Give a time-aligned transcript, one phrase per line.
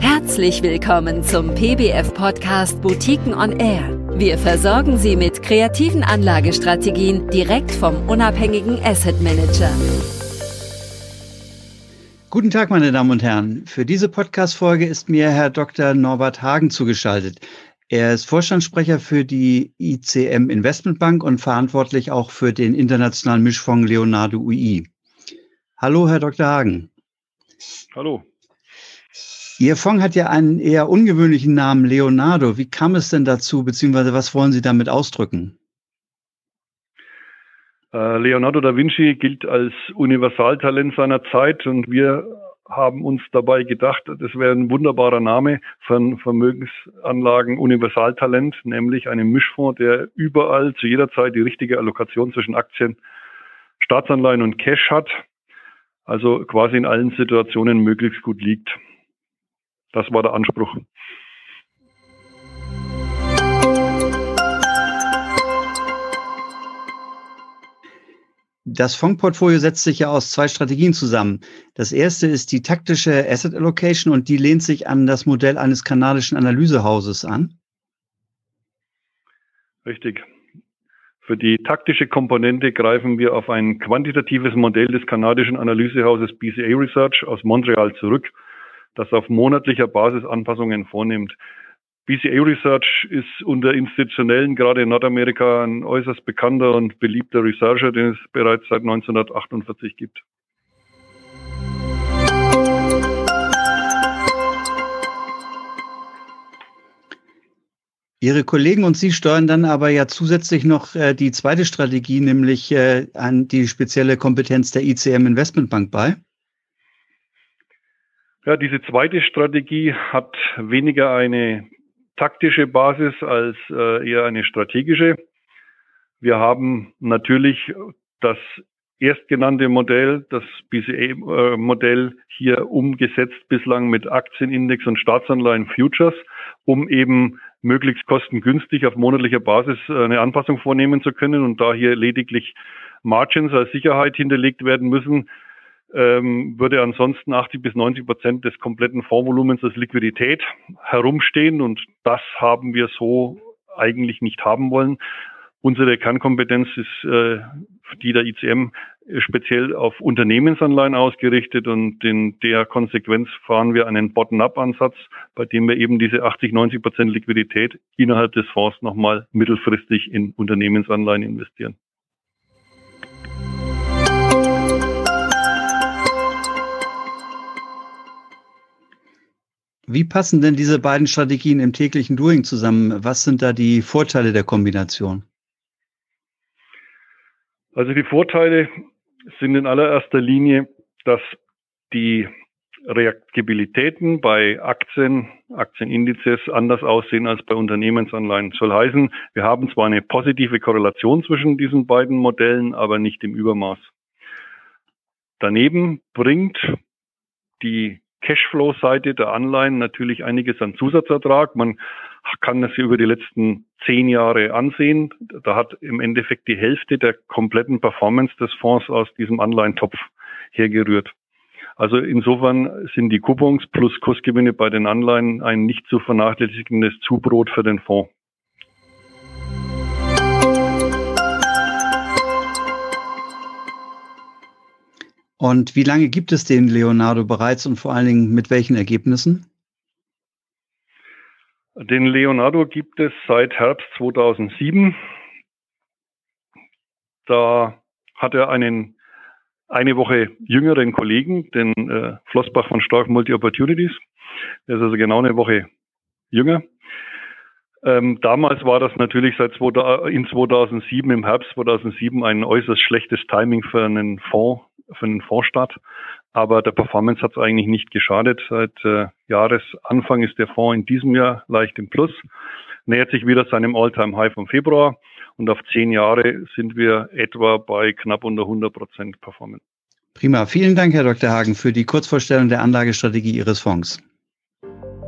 [0.00, 3.98] Herzlich willkommen zum PBF-Podcast Boutiquen on Air.
[4.18, 9.70] Wir versorgen Sie mit kreativen Anlagestrategien direkt vom unabhängigen Asset Manager.
[12.30, 13.66] Guten Tag, meine Damen und Herren.
[13.66, 15.94] Für diese Podcast-Folge ist mir Herr Dr.
[15.94, 17.40] Norbert Hagen zugeschaltet.
[17.88, 24.38] Er ist Vorstandssprecher für die ICM Investmentbank und verantwortlich auch für den internationalen Mischfonds Leonardo
[24.38, 24.88] UI.
[25.76, 26.46] Hallo, Herr Dr.
[26.46, 26.90] Hagen.
[27.94, 28.24] Hallo.
[29.58, 32.58] Ihr Fonds hat ja einen eher ungewöhnlichen Namen, Leonardo.
[32.58, 35.58] Wie kam es denn dazu, beziehungsweise was wollen Sie damit ausdrücken?
[37.94, 42.24] Äh, Leonardo da Vinci gilt als Universaltalent seiner Zeit und wir
[42.68, 49.78] haben uns dabei gedacht, das wäre ein wunderbarer Name von Vermögensanlagen Universaltalent, nämlich einen Mischfonds,
[49.78, 52.96] der überall zu jeder Zeit die richtige Allokation zwischen Aktien,
[53.78, 55.08] Staatsanleihen und Cash hat,
[56.04, 58.68] also quasi in allen Situationen möglichst gut liegt.
[59.96, 60.76] Das war der Anspruch.
[68.66, 71.40] Das Fondsportfolio setzt sich ja aus zwei Strategien zusammen.
[71.72, 75.82] Das erste ist die taktische Asset Allocation und die lehnt sich an das Modell eines
[75.82, 77.54] kanadischen Analysehauses an.
[79.86, 80.22] Richtig.
[81.20, 87.24] Für die taktische Komponente greifen wir auf ein quantitatives Modell des kanadischen Analysehauses BCA Research
[87.26, 88.30] aus Montreal zurück
[88.96, 91.36] das auf monatlicher Basis Anpassungen vornimmt.
[92.06, 98.12] BCA Research ist unter Institutionellen gerade in Nordamerika ein äußerst bekannter und beliebter Researcher, den
[98.12, 100.22] es bereits seit 1948 gibt.
[108.20, 112.72] Ihre Kollegen und Sie steuern dann aber ja zusätzlich noch äh, die zweite Strategie, nämlich
[112.72, 116.16] äh, an die spezielle Kompetenz der ICM Investmentbank bei.
[118.46, 121.68] Ja, diese zweite Strategie hat weniger eine
[122.16, 125.16] taktische Basis als äh, eher eine strategische.
[126.20, 127.72] Wir haben natürlich
[128.20, 128.38] das
[129.00, 136.14] erstgenannte Modell, das BCA-Modell hier umgesetzt bislang mit Aktienindex und Staatsanleihen Futures,
[136.64, 141.74] um eben möglichst kostengünstig auf monatlicher Basis äh, eine Anpassung vornehmen zu können und da
[141.74, 142.54] hier lediglich
[143.02, 145.28] Margins als Sicherheit hinterlegt werden müssen,
[145.94, 150.42] ähm, würde ansonsten 80 bis 90 Prozent des kompletten Fondsvolumens als Liquidität
[150.82, 153.38] herumstehen und das haben wir so
[153.76, 154.98] eigentlich nicht haben wollen.
[155.60, 157.38] Unsere Kernkompetenz ist äh,
[158.02, 158.70] die der ICM
[159.18, 164.94] speziell auf Unternehmensanleihen ausgerichtet und in der Konsequenz fahren wir einen Bottom-up-Ansatz,
[165.34, 170.32] bei dem wir eben diese 80, 90 Prozent Liquidität innerhalb des Fonds nochmal mittelfristig in
[170.36, 171.76] Unternehmensanleihen investieren.
[179.86, 183.04] Wie passen denn diese beiden Strategien im täglichen Doing zusammen?
[183.04, 185.22] Was sind da die Vorteile der Kombination?
[187.74, 188.68] Also die Vorteile
[189.38, 190.68] sind in allererster Linie,
[191.04, 191.20] dass
[191.92, 192.26] die
[192.86, 198.52] Reaktibilitäten bei Aktien, Aktienindizes anders aussehen als bei Unternehmensanleihen.
[198.58, 203.34] Soll heißen, wir haben zwar eine positive Korrelation zwischen diesen beiden Modellen, aber nicht im
[203.34, 203.78] Übermaß.
[205.38, 206.58] Daneben bringt
[207.62, 211.54] die Cashflow-Seite der Anleihen natürlich einiges an Zusatzertrag.
[211.56, 211.78] Man
[212.40, 215.10] kann das hier über die letzten zehn Jahre ansehen.
[215.44, 219.96] Da hat im Endeffekt die Hälfte der kompletten Performance des Fonds aus diesem Anleihentopf
[220.50, 221.12] hergerührt.
[221.76, 227.50] Also insofern sind die Coupons plus Kursgewinne bei den Anleihen ein nicht zu vernachlässigendes Zubrot
[227.50, 228.10] für den Fonds.
[235.38, 239.46] Und wie lange gibt es den Leonardo bereits und vor allen Dingen mit welchen Ergebnissen?
[241.74, 244.94] Den Leonardo gibt es seit Herbst 2007.
[247.26, 247.82] Da
[248.14, 248.96] hat er einen
[249.68, 253.90] eine Woche jüngeren Kollegen, den äh, Flossbach von Stark Multi Opportunities.
[254.68, 255.66] Der ist also genau eine Woche
[256.30, 256.62] jünger.
[257.84, 263.62] Ähm, damals war das natürlich seit in 2007, im Herbst 2007, ein äußerst schlechtes Timing
[263.62, 264.62] für einen Fonds,
[264.92, 265.74] für einen Fondsstart.
[266.32, 268.40] Aber der Performance hat es eigentlich nicht geschadet.
[268.48, 272.10] Seit äh, Jahresanfang ist der Fonds in diesem Jahr leicht im Plus,
[272.84, 274.96] nähert sich wieder seinem All-Time-High vom Februar
[275.36, 279.64] und auf zehn Jahre sind wir etwa bei knapp unter 100 Prozent Performance.
[280.14, 280.46] Prima.
[280.46, 281.30] Vielen Dank, Herr Dr.
[281.30, 284.02] Hagen, für die Kurzvorstellung der Anlagestrategie Ihres Fonds.